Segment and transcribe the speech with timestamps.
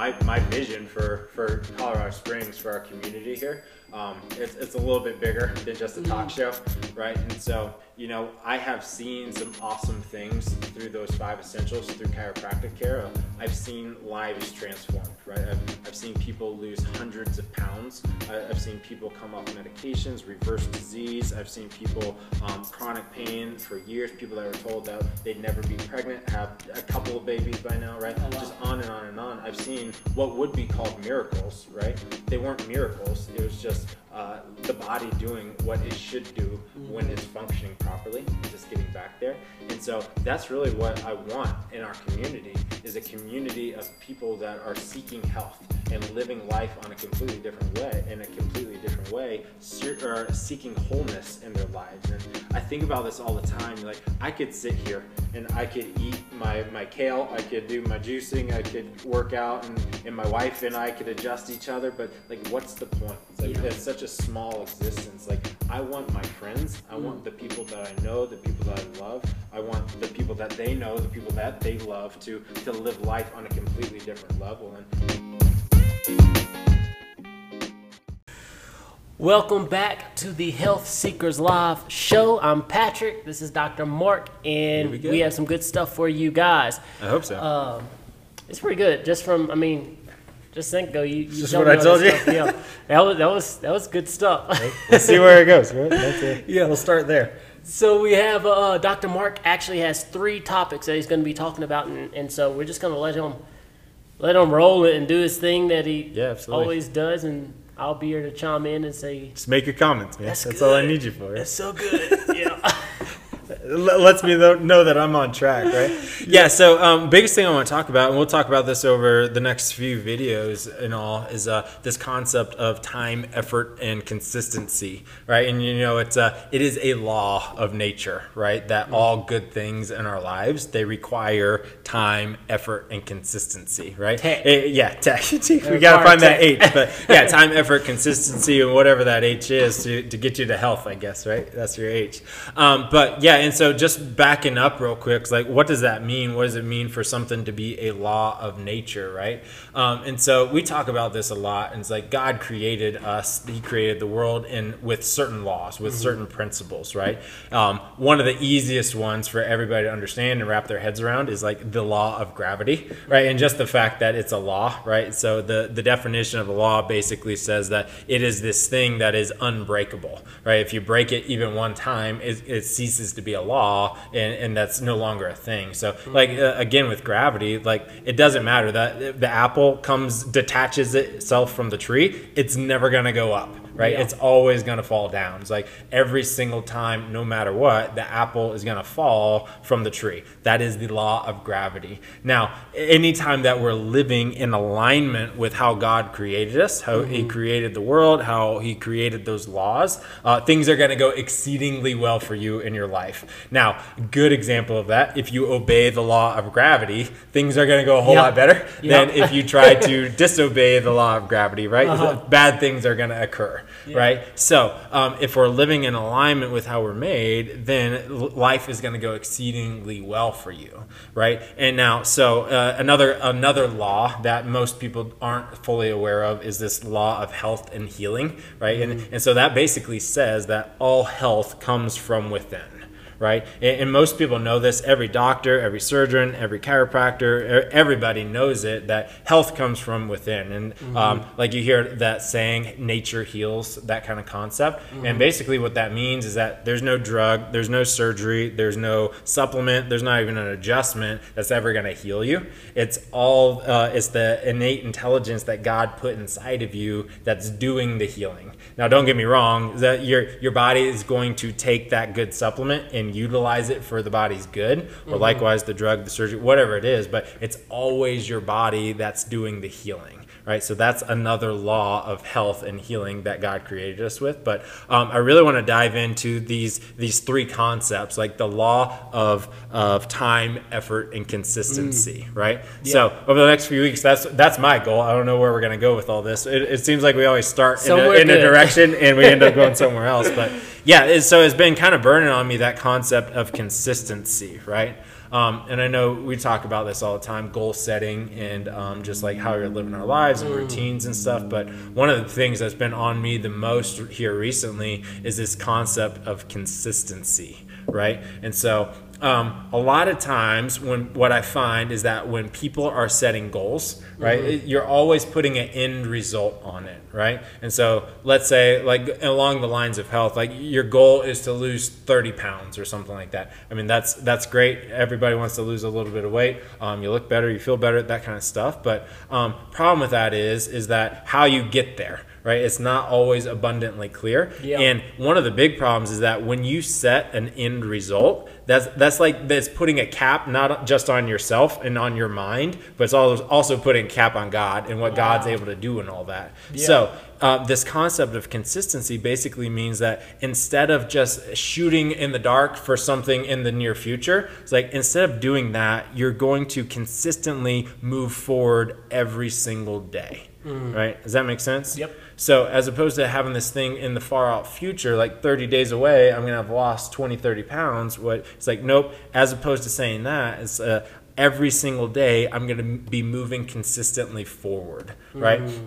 [0.00, 3.64] my, my vision for, for Colorado Springs for our community here.
[3.92, 6.52] Um, it's, it's a little bit bigger than just a talk show,
[6.94, 7.16] right?
[7.16, 12.06] And so, you know, I have seen some awesome things through those five essentials through
[12.08, 13.10] chiropractic care.
[13.40, 15.38] I've seen lives transformed, right?
[15.38, 18.02] I've, I've seen people lose hundreds of pounds.
[18.28, 21.32] I, I've seen people come off medications, reverse disease.
[21.32, 24.12] I've seen people um, chronic pain for years.
[24.12, 27.76] People that were told that they'd never be pregnant have a couple of babies by
[27.76, 28.18] now, right?
[28.18, 28.30] wow.
[28.30, 29.40] Just on and on and on.
[29.40, 31.96] I've seen what would be called miracles, right?
[32.26, 33.28] They weren't miracles.
[33.34, 37.74] It was just earth uh, the body doing what it should do when it's functioning
[37.78, 39.36] properly, just getting back there.
[39.68, 44.36] And so that's really what I want in our community is a community of people
[44.38, 48.76] that are seeking health and living life on a completely different way, in a completely
[48.78, 49.44] different way,
[50.02, 52.10] or seeking wholeness in their lives.
[52.10, 52.22] And
[52.54, 53.76] I think about this all the time.
[53.82, 57.82] Like I could sit here and I could eat my, my kale, I could do
[57.82, 61.68] my juicing, I could work out, and, and my wife and I could adjust each
[61.68, 61.90] other.
[61.90, 63.18] But like, what's the point?
[63.32, 63.62] It's like Yeah.
[63.64, 65.28] it's such a small existence.
[65.28, 68.80] Like I want my friends, I want the people that I know, the people that
[68.80, 69.22] I love.
[69.52, 73.00] I want the people that they know, the people that they love to to live
[73.02, 74.74] life on a completely different level.
[74.74, 75.40] And
[79.18, 82.40] Welcome back to the Health Seekers Live show.
[82.40, 83.26] I'm Patrick.
[83.26, 83.84] This is Dr.
[83.84, 86.80] Mark, and we we, have some good stuff for you guys.
[87.02, 87.38] I hope so.
[87.38, 87.86] Um,
[88.48, 89.04] it's pretty good.
[89.04, 89.98] Just from, I mean,
[90.52, 90.94] just think.
[90.94, 92.10] You, you Just what I told you.
[92.10, 92.26] stuff.
[92.34, 92.52] Yeah,
[92.88, 94.48] that was that was that was good stuff.
[94.90, 95.72] Let's see where it goes.
[95.72, 95.90] Right?
[95.90, 96.44] That's it.
[96.48, 96.66] Yeah.
[96.66, 97.38] we'll start there.
[97.62, 99.08] So we have uh, Dr.
[99.08, 102.50] Mark actually has three topics that he's going to be talking about, and, and so
[102.50, 103.34] we're just going to let him
[104.18, 107.94] let him roll it and do his thing that he Yeah, always does, and I'll
[107.94, 110.28] be here to chime in and say Just make your comments, man.
[110.28, 111.32] That's That's, all I need you for.
[111.32, 112.10] that's so good.
[113.70, 115.96] lets me know that I'm on track, right?
[116.26, 116.48] yeah.
[116.48, 119.28] So, um, biggest thing I want to talk about, and we'll talk about this over
[119.28, 125.04] the next few videos and all, is uh, this concept of time, effort, and consistency,
[125.26, 125.48] right?
[125.48, 128.66] And you know, it's uh, it is a law of nature, right?
[128.68, 134.18] That all good things in our lives they require time, effort, and consistency, right?
[134.18, 134.44] Tech.
[134.44, 135.22] Eh, yeah, tech.
[135.32, 136.62] we gotta find that tech.
[136.62, 140.46] H, but yeah, time, effort, consistency, and whatever that H is to, to get you
[140.46, 141.50] to health, I guess, right?
[141.52, 142.22] That's your H.
[142.56, 146.34] Um, but yeah, and so just backing up real quick, like, what does that mean?
[146.34, 149.44] What does it mean for something to be a law of nature, right?
[149.74, 153.44] Um, and so we talk about this a lot, and it's like God created us,
[153.44, 157.18] He created the world in with certain laws, with certain principles, right?
[157.52, 161.28] Um, one of the easiest ones for everybody to understand and wrap their heads around
[161.28, 163.26] is like the law of gravity, right?
[163.26, 165.14] And just the fact that it's a law, right?
[165.14, 169.14] So the the definition of a law basically says that it is this thing that
[169.14, 170.60] is unbreakable, right?
[170.60, 173.49] If you break it even one time, it, it ceases to be a law,
[174.12, 175.74] and, and that's no longer a thing.
[175.74, 180.94] So, like uh, again with gravity, like it doesn't matter that the apple comes detaches
[180.94, 183.54] itself from the tree, it's never gonna go up.
[183.80, 184.00] Right, Yeah.
[184.02, 185.40] it's always going to fall down.
[185.40, 189.84] It's like every single time, no matter what, the apple is going to fall from
[189.84, 190.22] the tree.
[190.42, 192.00] That is the law of gravity.
[192.22, 197.72] Now, anytime that we're living in alignment with how God created us, how He created
[197.72, 202.20] the world, how He created those laws, uh, things are going to go exceedingly well
[202.20, 203.46] for you in your life.
[203.50, 203.78] Now,
[204.10, 207.86] good example of that, if you obey the law of gravity, things are going to
[207.86, 208.22] go a whole Yeah.
[208.22, 209.04] lot better Yeah.
[209.06, 211.88] than if you try to disobey the law of gravity, right?
[211.88, 212.16] Uh-huh.
[212.28, 214.22] Bad things are going to occur, right?
[214.34, 218.94] So, um, if we're living in alignment with how we're made, then life is going
[218.94, 221.42] to go exceedingly well for you, right?
[221.56, 226.58] And now, so uh, another another law that most people aren't fully aware of is
[226.58, 228.80] this law of health and healing, right?
[228.80, 232.79] And and so that basically says that all health comes from within
[233.20, 233.46] right?
[233.62, 234.80] And, and most people know this.
[234.80, 240.50] Every doctor, every surgeon, every chiropractor, everybody knows it that health comes from within.
[240.50, 244.82] And um, like you hear that saying, nature heals, that kind of concept.
[245.04, 249.12] And basically, what that means is that there's no drug, there's no surgery, there's no
[249.24, 252.46] supplement, there's not even an adjustment that's ever going to heal you.
[252.74, 257.98] It's all, uh, it's the innate intelligence that God put inside of you that's doing
[257.98, 258.52] the healing.
[258.78, 262.32] Now, don't get me wrong, that your your body is going to take that good
[262.32, 266.76] supplement and utilize it for the body's good, or likewise the drug, the surgery, whatever
[266.76, 267.06] it is.
[267.06, 270.62] But it's always your body that's doing the healing, right?
[270.62, 274.42] So that's another law of health and healing that God created us with.
[274.44, 278.98] But um, I really want to dive into these these three concepts, like the law
[279.12, 282.64] of of time, effort, and consistency, right?
[282.84, 285.00] So over the next few weeks, that's that's my goal.
[285.00, 286.46] I don't know where we're going to go with all this.
[286.46, 289.42] It, it seems like we always start in a, in a direction and we end
[289.42, 290.28] up going somewhere else.
[290.30, 290.50] But
[290.84, 294.96] yeah, it, so it's been kind of burning on me that concept of consistency, right?
[295.32, 299.02] Um, and I know we talk about this all the time, goal setting and um,
[299.02, 301.48] just like how you're living our lives and routines and stuff.
[301.48, 305.54] But one of the things that's been on me the most here recently is this
[305.54, 308.22] concept of consistency, right?
[308.42, 312.86] And so um, a lot of times when what I find is that when people
[312.86, 317.40] are setting goals, right, it- you're always putting an end result on it, right?
[317.62, 321.52] And so let's say like along the lines of health, like your goal is to
[321.52, 323.52] lose 30 pounds or something like that.
[323.70, 324.84] I mean, that's, that's great.
[324.90, 326.58] Everybody wants to lose a little bit of weight.
[326.80, 328.82] Um, you look better, you feel better, that kind of stuff.
[328.82, 332.60] But um, problem with that is, is that how you get there, right?
[332.60, 334.52] It's not always abundantly clear.
[334.62, 334.78] Yeah.
[334.80, 338.86] And one of the big problems is that when you set an end result, that's
[338.96, 343.04] that's like that's putting a cap not just on yourself and on your mind, but
[343.04, 346.24] it's also also putting cap on God and what God's able to do and all
[346.24, 346.52] that.
[346.72, 346.86] Yeah.
[346.86, 352.38] So uh, this concept of consistency basically means that instead of just shooting in the
[352.38, 356.66] dark for something in the near future, it's like instead of doing that, you're going
[356.68, 360.50] to consistently move forward every single day.
[360.94, 361.22] Right?
[361.22, 361.96] Does that make sense?
[361.96, 362.14] Yep.
[362.36, 365.92] So as opposed to having this thing in the far out future, like 30 days
[365.92, 368.18] away, I'm going to have lost 20, 30 pounds.
[368.18, 369.14] What it's like, nope.
[369.32, 371.06] As opposed to saying that, it's uh,
[371.40, 375.62] every single day I'm going to be moving consistently forward, right?
[375.62, 375.86] Mm-hmm.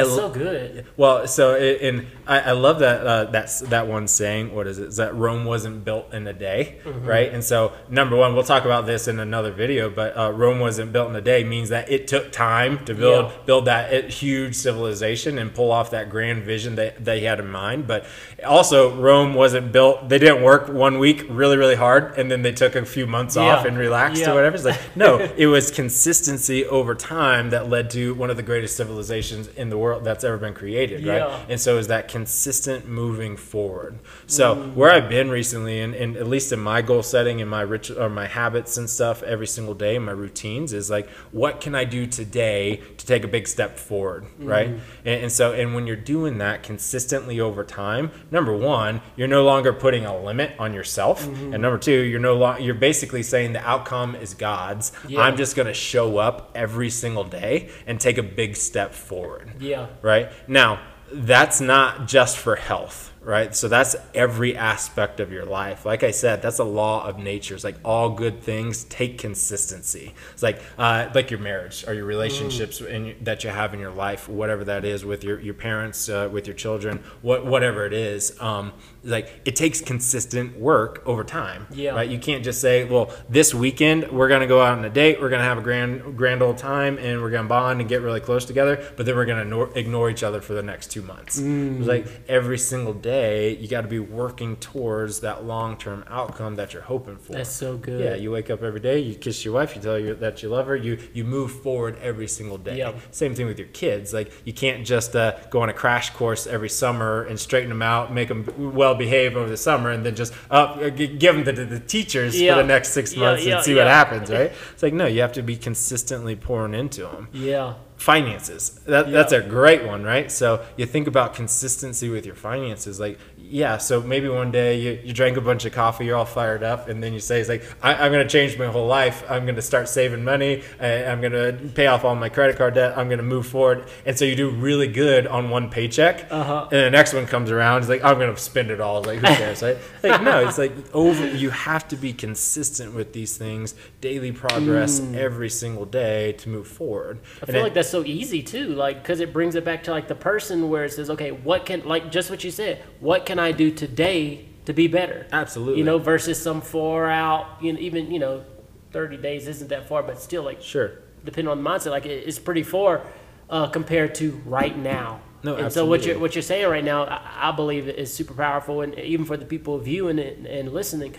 [0.00, 0.86] I so good.
[0.96, 4.54] well, so it, and I, I love that uh, that's that one saying.
[4.54, 4.88] What is it?
[4.88, 7.06] Is that Rome wasn't built in a day, Mm-hmm.
[7.06, 7.32] right?
[7.32, 9.88] And so number one, we'll talk about this in another video.
[9.90, 13.26] But uh, Rome wasn't built in a day means that it took time to build
[13.26, 13.32] Yeah.
[13.46, 17.48] build that uh, huge civilization and pull off that grand vision that they had in
[17.48, 17.86] mind.
[17.86, 18.06] But
[18.46, 20.08] also, Rome wasn't built.
[20.08, 23.36] They didn't work one week really really hard, and then they took a few months
[23.36, 24.32] off and relaxed Yeah.
[24.32, 24.56] or whatever.
[24.56, 28.76] It's like no, it was consistency over time that led to one of the greatest
[28.76, 31.12] civilizations in the world that's ever been created, Yeah.
[31.12, 31.46] right?
[31.48, 33.98] And so is that consistent moving forward.
[34.26, 34.74] So mm.
[34.74, 37.90] where I've been recently, and, and at least in my goal setting and my rich
[37.90, 41.84] or my habits and stuff every single day, my routines is like, what can I
[41.84, 44.46] do today to take a big step forward, mm-hmm.
[44.46, 44.68] right?
[45.04, 49.44] And, and so, and when you're doing that consistently over time, number one, you're no
[49.44, 51.52] longer putting a limit on yourself, mm-hmm.
[51.52, 54.92] and number two, you're no longer you're basically saying the outcome is God's.
[55.06, 55.20] Yeah.
[55.20, 59.50] I'm just going to show up every single day and take a big step forward
[59.60, 59.67] Yeah.
[60.02, 60.30] Right?
[60.46, 60.80] Now,
[61.12, 63.54] that's not just for health, right?
[63.54, 65.84] So that's every aspect of your life.
[65.84, 67.54] Like I said, that's a law of nature.
[67.54, 70.14] It's like all good things take consistency.
[70.32, 73.90] It's like uh, like your marriage or your relationships in, that you have in your
[73.92, 77.92] life, whatever that is with your your parents, uh, with your children, what whatever it
[77.92, 78.34] is.
[78.40, 78.72] Um,
[79.04, 81.92] like it takes consistent work over time, Yeah.
[81.94, 82.08] right?
[82.08, 85.28] You can't just say, well, this weekend we're gonna go out on a date, we're
[85.28, 88.46] gonna have a grand grand old time, and we're gonna bond and get really close
[88.46, 91.38] together, but then we're gonna ignore, ignore each other for the next two months.
[91.38, 91.80] Mm.
[91.80, 96.56] It's like every single day, you got to be working towards that long term outcome
[96.56, 97.32] that you're hoping for.
[97.32, 98.02] That's so good.
[98.02, 100.48] Yeah, you wake up every day, you kiss your wife, you tell her that you
[100.48, 102.78] love her, you you move forward every single day.
[102.78, 102.96] Yep.
[103.10, 104.12] Same thing with your kids.
[104.12, 107.82] Like you can't just uh, go on a crash course every summer and straighten them
[107.82, 111.52] out, make them well behave over the summer, and then just uh, give them to
[111.52, 112.54] the, the teachers Yeah.
[112.54, 114.30] for the next six months yeah, and see what happens.
[114.30, 114.52] Right?
[114.72, 117.74] It's like no, you have to be consistently pouring into them Yeah.
[117.98, 119.12] Finances that, Yeah.
[119.12, 123.18] that's a great one right so you think about consistency with your finances like
[123.50, 126.62] yeah so maybe one day you, you drank a bunch of coffee you're all fired
[126.62, 129.24] up and then you say it's like I, i'm going to change my whole life.
[129.28, 130.62] I'm going to start saving money.
[130.80, 132.96] I, i'm going to pay off all my credit card debt.
[132.98, 133.88] I'm going to move forward.
[134.06, 136.68] And so you do really good on one paycheck Uh-huh.
[136.70, 138.98] and the next one comes around it's like i'm going to spend it all.
[138.98, 139.78] It's like who cares right?
[140.02, 145.00] Like no it's like over you have to be consistent with these things daily progress
[145.14, 147.18] every single day to move forward.
[147.22, 147.48] Mm.
[147.48, 150.08] I feel like that's so easy too, like because it brings it back to like
[150.08, 153.37] the person where it says, okay, what can like just what you said, what can
[153.38, 155.26] I do today to be better?
[155.32, 155.78] Absolutely.
[155.78, 158.44] You know, versus some far out, you know, even you know,
[158.92, 160.92] thirty days isn't that far, but still, like Sure.
[161.24, 163.02] depending on the mindset, like it, it's pretty far
[163.50, 165.20] uh, compared to right now.
[165.42, 168.34] No, and so what you're what you're saying right now, I, I believe is super
[168.34, 171.14] powerful, and even for the people viewing it and listening,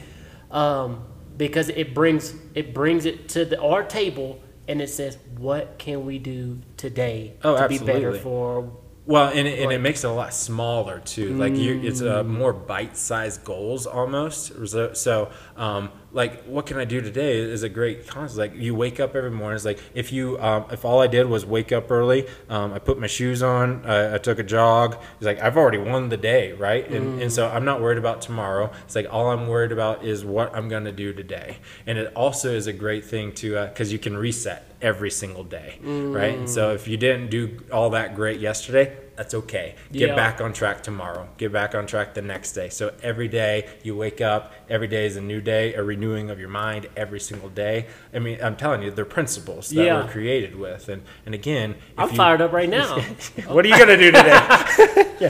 [0.51, 1.05] um,
[1.37, 6.05] because it brings it brings it to the, our table, and it says, what can
[6.05, 8.71] we do today Oh, to be better for?
[9.09, 11.33] Well, and it, and it makes it a lot smaller too.
[11.33, 14.51] Like you, it's uh, more bite-sized goals almost.
[14.95, 18.37] So, um, like, what can I do today is a great concept.
[18.37, 19.55] Like, you wake up every morning.
[19.55, 22.77] It's like if you, um, if all I did was wake up early, um, I
[22.77, 24.97] put my shoes on, I, I took a jog.
[25.15, 26.87] It's like I've already won the day, right?
[26.87, 28.71] And and so I'm not worried about tomorrow.
[28.85, 31.57] It's like all I'm worried about is what I'm gonna do today.
[31.87, 35.79] And it also is a great thing to because you can reset every single day,
[35.83, 36.37] right?
[36.37, 39.75] And so if you didn't do all that great yesterday, That's okay.
[39.91, 40.15] Get Yeah.
[40.15, 41.27] back on track tomorrow.
[41.37, 42.69] Get back on track the next day.
[42.69, 46.39] So every day you wake up, every day is a new day, a renewing of
[46.39, 47.87] your mind every single day.
[48.15, 50.05] I mean, I'm telling you, they're principles that Yeah.
[50.05, 50.87] we're created with.
[50.87, 52.95] And and again, if I'm you- fired up right now.
[53.47, 54.39] What are you gonna do today?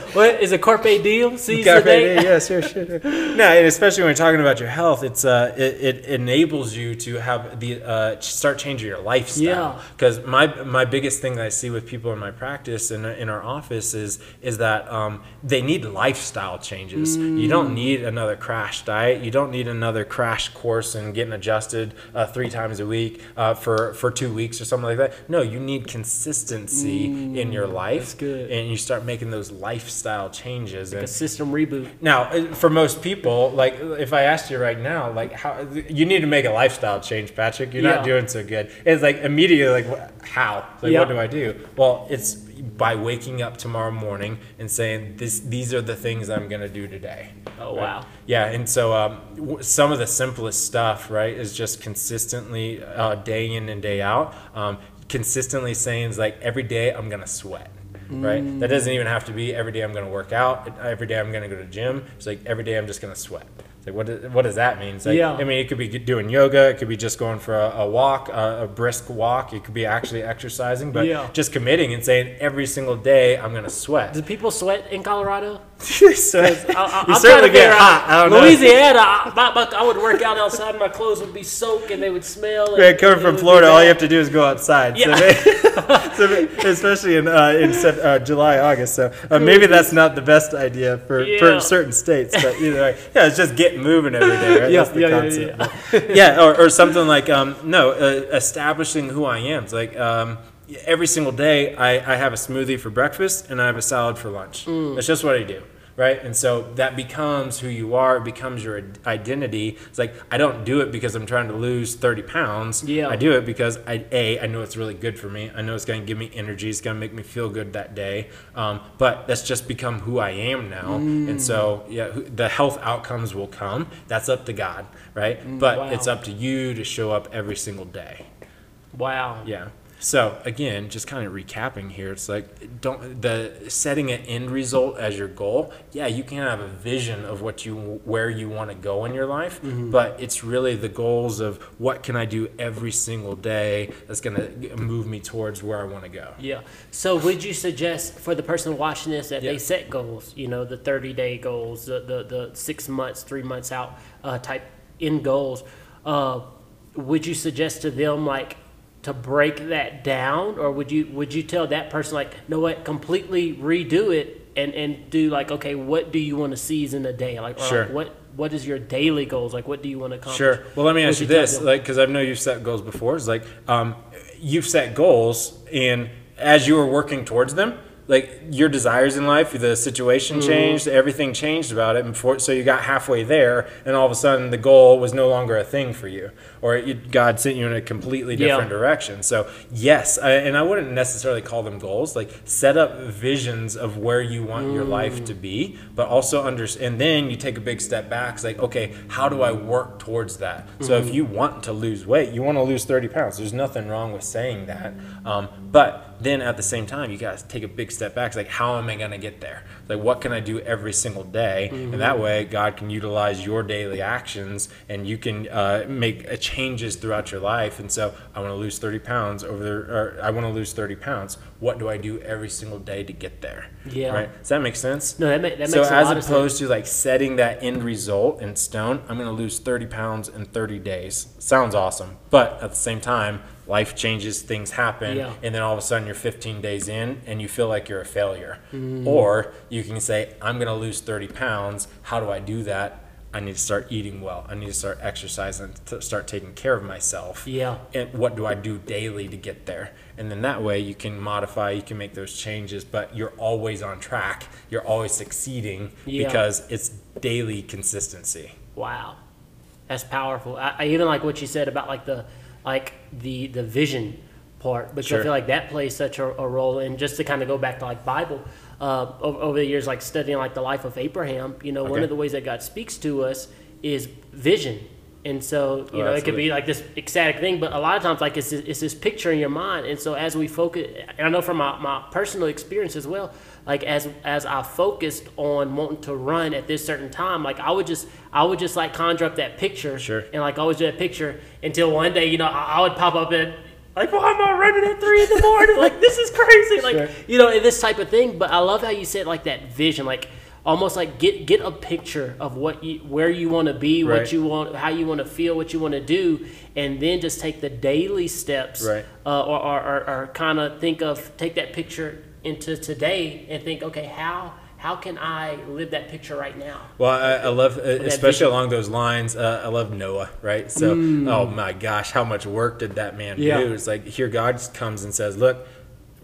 [0.13, 1.37] what is a carpe diem?
[1.45, 2.13] Seize the Carpe day?
[2.13, 2.85] diem, yeah, sure, sure.
[3.39, 6.93] No, and especially when you're talking about your health, it's uh, it, it enables you
[7.05, 9.43] to have the uh, start changing your lifestyle.
[9.43, 9.81] Yeah.
[9.95, 13.29] Because my my biggest thing that I see with people in my practice and in
[13.29, 17.17] our office is is that um, they need lifestyle changes.
[17.17, 19.23] You don't need another crash diet.
[19.23, 23.53] You don't need another crash course and getting adjusted uh, three times a week uh,
[23.53, 25.13] for for two weeks or something like that.
[25.29, 27.05] No, you need consistency
[27.39, 28.51] in your life, that's good.
[28.51, 30.93] and you start making those lifestyle changes.
[30.93, 31.89] A and system reboot.
[32.01, 36.05] now, uh, for most people, like if I asked you right now, like how you
[36.05, 37.95] need to make a lifestyle change, Patrick, you're Yeah.
[37.95, 38.71] not doing so good.
[38.85, 40.65] It's like immediately, like how?
[40.81, 40.99] Like Yeah.
[40.99, 41.55] what do I do?
[41.75, 45.39] Well, it's by waking up tomorrow morning and saying this.
[45.39, 47.31] These are the things I'm gonna do today.
[47.59, 47.81] Oh, Right?
[47.81, 48.05] wow.
[48.25, 53.15] Yeah, and so um, w- some of the simplest stuff, right, is just consistently uh,
[53.15, 54.33] day in and day out.
[54.55, 57.71] Um, consistently saying is like every day I'm gonna sweat.
[58.09, 58.43] Right.
[58.43, 58.59] Mm.
[58.59, 60.79] That doesn't even have to be every day I'm gonna work out.
[60.79, 62.05] Every day I'm gonna go to the gym.
[62.17, 63.45] It's like every day I'm just gonna sweat.
[63.89, 64.05] Like what?
[64.07, 64.95] Does, what does that mean?
[64.95, 65.33] It's like, Yeah.
[65.33, 66.69] I mean, it could be doing yoga.
[66.69, 69.53] It could be just going for a, a walk, a, a brisk walk.
[69.53, 71.27] It could be actually exercising, but Yeah.
[71.33, 74.13] just committing and saying every single day I'm gonna sweat.
[74.13, 75.61] Do people sweat in Colorado?
[76.15, 78.05] so, I, I, you I'm trying certainly to get hot.
[78.05, 78.41] I don't know.
[78.41, 80.77] Louisiana, I, my, my, I would work out outside.
[80.77, 82.73] My clothes would be soaked and they would smell.
[82.75, 84.97] and Right, coming from Florida, all you have to do is go outside.
[84.97, 85.15] Yeah.
[86.19, 88.95] So, may- so especially in uh, in uh, July, August.
[88.95, 91.39] So uh, maybe that's not the best idea for, Yeah.
[91.39, 92.35] for certain states.
[92.35, 94.59] But either way, yeah, it's just get moving every day.
[94.61, 94.71] Right?
[94.71, 96.15] Yeah, that's the yeah, yeah, concept.
[96.15, 99.63] Yeah, or, or something like um, no, uh, establishing who I am.
[99.63, 99.97] It's like.
[99.97, 100.37] Um,
[100.85, 104.17] Every single day, I, I have a smoothie for breakfast and I have a salad
[104.17, 104.65] for lunch.
[104.65, 104.95] Mm.
[104.95, 105.63] That's just what I do
[105.99, 106.23] right?
[106.23, 109.77] And so that becomes who you are, it becomes your identity.
[109.87, 112.85] It's like I don't do it because I'm trying to lose 30 pounds.
[112.85, 113.09] Yeah.
[113.09, 115.51] I do it because I a I know it's really good for me.
[115.53, 116.69] I know it's going to give me energy.
[116.69, 118.29] It's going to make me feel good that day.
[118.55, 120.95] Um, but that's just become who I am now.
[120.95, 123.87] And so yeah, the health outcomes will come.
[124.07, 125.59] That's up to God, right?
[125.59, 125.89] But wow.
[125.89, 128.27] it's up to you to show up every single day.
[128.97, 129.43] Wow.
[129.45, 129.67] Yeah.
[130.01, 134.97] So again, just kind of recapping here, it's like don't the setting an end result
[134.97, 135.73] as your goal.
[135.91, 139.13] Yeah, you can have a vision of what you where you want to go in
[139.13, 143.91] your life, but it's really the goals of what can I do every single day
[144.07, 146.33] that's going to move me towards where I want to go.
[146.39, 146.61] Yeah.
[146.91, 149.51] So would you suggest for the person watching this that Yeah.
[149.51, 153.43] they set goals, you know, the 30 day goals, the, the, the six months, three
[153.43, 154.63] months out uh, type
[155.01, 155.63] end goals,
[156.05, 156.39] uh,
[156.95, 158.55] would you suggest to them like
[159.03, 162.83] to break that down or would you would you tell that person like no what
[162.83, 167.05] completely redo it and and do like okay what do you want to seize in
[167.05, 167.85] a day like, Sure.
[167.85, 170.63] like what what is your daily goals like what do you want to accomplish Sure.
[170.75, 173.15] Well, let me ask you tell this, like, because I know you've set goals before.
[173.15, 173.95] It's like um,
[174.39, 177.77] you've set goals, and as you were working towards them,
[178.09, 180.47] like your desires in life, the situation Mm-hmm.
[180.49, 184.11] changed, everything changed about it, and before, so you got halfway there, and all of
[184.11, 187.55] a sudden the goal was no longer a thing for you, or you, God sent
[187.55, 188.47] you in a completely Yeah.
[188.47, 189.21] different direction.
[189.23, 192.15] So yes, I, and I wouldn't necessarily call them goals.
[192.15, 196.65] Like set up visions of where you want your life to be, but also under
[196.81, 198.33] and then you take a big step back.
[198.35, 200.67] It's like okay, how do I work towards that?
[200.81, 203.37] So if you want to lose weight, you want to lose thirty pounds.
[203.37, 204.93] There's nothing wrong with saying that,
[205.25, 208.27] um, but then at the same time, you guys take a big step back.
[208.27, 209.63] It's like how am I going to get there?
[209.87, 211.69] Like what can I do every single day?
[211.69, 216.35] And that way, God can utilize your daily actions, and you can uh, make uh,
[216.37, 217.79] changes throughout your life.
[217.79, 220.73] And so I want to lose 30 pounds over there, or I want to lose
[220.73, 221.37] 30 pounds.
[221.59, 223.67] What do I do every single day to get there?
[223.89, 224.13] Yeah.
[224.13, 224.39] Right?
[224.39, 225.19] Does that make sense?
[225.19, 228.55] no that, ma- that makes so as opposed to like setting that end result in
[228.55, 231.27] stone, I'm going to lose 30 pounds in 30 days.
[231.39, 235.33] Sounds awesome, but at the same time, life changes, things happen, Yeah.
[235.43, 238.01] and then all of a sudden you're 15 days in and you feel like you're
[238.01, 238.57] a failure.
[238.73, 239.07] Mm-hmm.
[239.07, 241.87] Or you can say, I'm going to lose 30 pounds.
[242.03, 243.05] How do I do that?
[243.31, 244.43] I need to start eating well.
[244.49, 247.45] I need to start exercising, to start taking care of myself.
[247.47, 247.77] Yeah.
[247.93, 249.91] And what do I do daily to get there?
[250.17, 253.83] And then that way you can modify, you can make those changes, but you're always
[253.83, 254.47] on track.
[254.71, 256.25] You're always succeeding Yeah.
[256.25, 256.89] because it's
[257.21, 258.53] daily consistency.
[258.75, 259.17] Wow,
[259.87, 260.57] that's powerful.
[260.57, 262.25] I, I even like what you said about like the
[262.65, 264.21] like the the vision
[264.59, 265.19] part because Sure.
[265.19, 266.79] I feel like that plays such a, a role.
[266.79, 268.43] And just to kind of go back to like Bible
[268.79, 272.03] uh, over, over the years, like studying like the life of Abraham, you know, one
[272.03, 273.47] of the ways that God speaks to us
[273.81, 274.79] is vision.
[275.25, 277.97] And so you Oh, know it could be like this ecstatic thing, but a lot
[277.97, 280.47] of times like it's this, it's this picture in your mind, and so as we
[280.47, 283.31] focus, and I know from my, my personal experience as well,
[283.65, 287.71] like as as I focused on wanting to run at this certain time, like I
[287.71, 290.23] would just I would just like conjure up that picture, Sure.
[290.33, 293.15] and like always do that picture until one day you know I, I would pop
[293.15, 293.53] up and.
[293.95, 295.75] Like, why am I running at three in the morning?
[295.77, 296.79] Like, this is crazy.
[296.79, 297.09] Like, Sure.
[297.27, 298.37] you know, this type of thing.
[298.37, 300.29] But I love how you said like that vision, like
[300.69, 304.19] almost like get get a picture of what you where you want to be, Right.
[304.19, 306.45] what you want, how you want to feel, what you want to do,
[306.75, 309.05] and then just take the daily steps, Right.
[309.25, 312.09] Uh, or or, or, or kind of think of take that picture
[312.43, 316.79] into today and think, okay, how how can I live that picture right now?
[316.97, 319.35] Well, I, I love, especially along those lines.
[319.35, 320.71] Uh, I love Noah, right?
[320.71, 323.43] So, oh my gosh, how much work did that man Mm.
[323.43, 323.57] Yeah.
[323.59, 323.73] do?
[323.73, 325.67] It's like here God comes and says, "Look,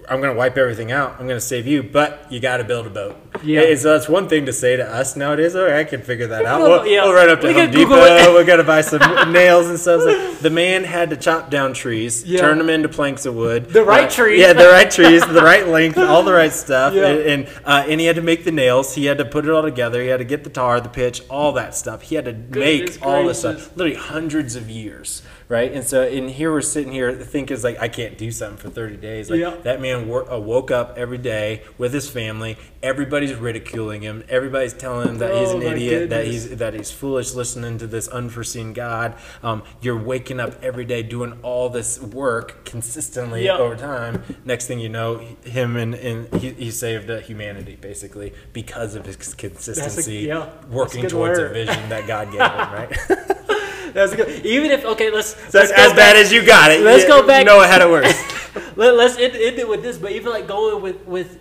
[0.09, 1.11] I'm going to wipe everything out.
[1.19, 3.75] I'm going to save you, but you got to build a boat." Yeah.
[3.75, 5.55] So that's one thing to say to us nowadays.
[5.55, 6.61] Oh, I can figure that out.
[6.61, 7.03] We'll, yeah.
[7.03, 8.31] we'll run up to We Home Google Depot.
[8.31, 8.37] it.
[8.39, 9.01] We got to buy some
[9.33, 10.01] nails and stuff.
[10.05, 12.39] Like, the man had to chop down trees, Yeah.
[12.39, 13.65] turn them into planks of wood.
[13.69, 14.39] The right Uh, trees.
[14.39, 16.93] Yeah, the right trees, the right length, all the right stuff.
[16.93, 17.07] Yeah.
[17.07, 18.95] And, and uh, and he had to make the nails.
[18.95, 20.01] He had to put it all together.
[20.01, 22.03] He had to get the tar, the pitch, all that stuff.
[22.03, 23.75] He had to Goodness make all this stuff.
[23.75, 25.71] Literally hundreds of years, right?
[25.71, 28.97] And so, and here we're sitting here thinking, like, I can't do something for thirty
[28.97, 29.29] days.
[29.29, 29.55] Like Yeah.
[29.63, 32.57] that man wor- uh, woke up every day with his family.
[32.83, 34.23] Everybody's ridiculing him.
[34.29, 36.09] Everybody's telling him that he's Oh, an my idiot.
[36.09, 39.15] That he's that he's foolish listening to this unforeseen God.
[39.41, 43.57] Um, you're waking up every day doing all this work consistently Yeah.
[43.57, 44.23] over time.
[44.45, 49.05] Next thing you know, him and, and he, he saved uh, humanity basically because of
[49.05, 51.51] his consistency, yeah, a working towards word.
[51.51, 52.45] a vision that God gave him.
[52.75, 52.91] Right?
[53.95, 54.45] That's good.
[54.45, 57.09] Even if okay, let's So let's as bad back- as you got it, Let's you
[57.09, 58.13] go back- Know how it works.
[58.77, 61.39] Let, let's end, end it with this, but even like going with with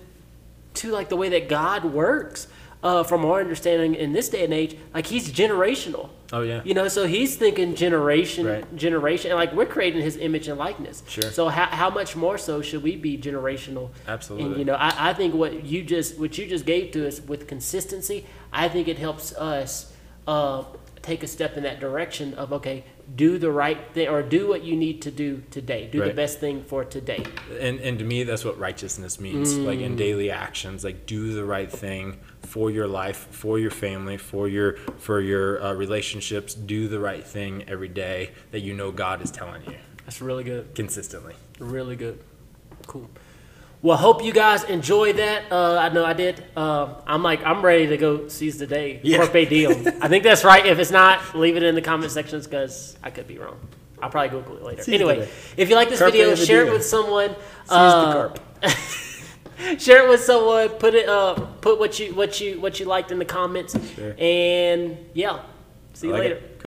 [0.74, 2.46] to like the way that God works,
[2.82, 6.10] uh, from our understanding in this day and age, like He's generational.
[6.32, 6.60] Oh, yeah.
[6.64, 8.76] You know, so He's thinking generation, Right.
[8.76, 11.02] generation, and like we're creating His image and likeness.
[11.08, 11.22] Sure.
[11.30, 13.90] So how, how much more so should we be generational?
[14.06, 14.46] Absolutely.
[14.48, 17.20] And you know, I, I think what you just what you just gave to us
[17.20, 19.92] with consistency, I think it helps us
[20.26, 20.64] uh,
[21.04, 22.84] take a step in that direction of okay,
[23.14, 25.86] do the right thing or do what you need to do today.
[25.92, 27.22] Do the best thing for today.
[27.60, 29.82] and and to me that's what righteousness means like Mm.
[29.88, 34.48] in daily actions like do the right thing for your life for your family for
[34.48, 34.76] your
[35.06, 39.30] for your uh, relationships do the right thing every day that you know god is
[39.30, 40.74] telling you That's really good.
[40.74, 42.18] consistently Really good.
[42.86, 43.08] Cool.
[43.84, 45.52] Well, hope you guys enjoy that.
[45.52, 46.42] Uh, I know I did.
[46.56, 48.98] Um, I'm like, I'm ready to go seize the day.
[49.02, 49.18] Yeah.
[49.18, 49.86] Carpe diem.
[50.00, 50.64] I think that's right.
[50.64, 53.60] If it's not, leave it in the comment sections because I could be wrong.
[54.00, 54.82] I'll probably Google it later.
[54.84, 57.28] Seize anyway, if you like this Carpe video, the share it with someone.
[57.28, 58.40] Seize the Uh, carp.
[59.78, 60.70] share it with someone.
[60.70, 61.06] Put it.
[61.06, 63.76] Uh, put what you what you what you liked in the comments.
[63.96, 64.14] Sure.
[64.18, 65.40] And yeah,
[65.92, 66.36] see you like later.
[66.36, 66.64] it.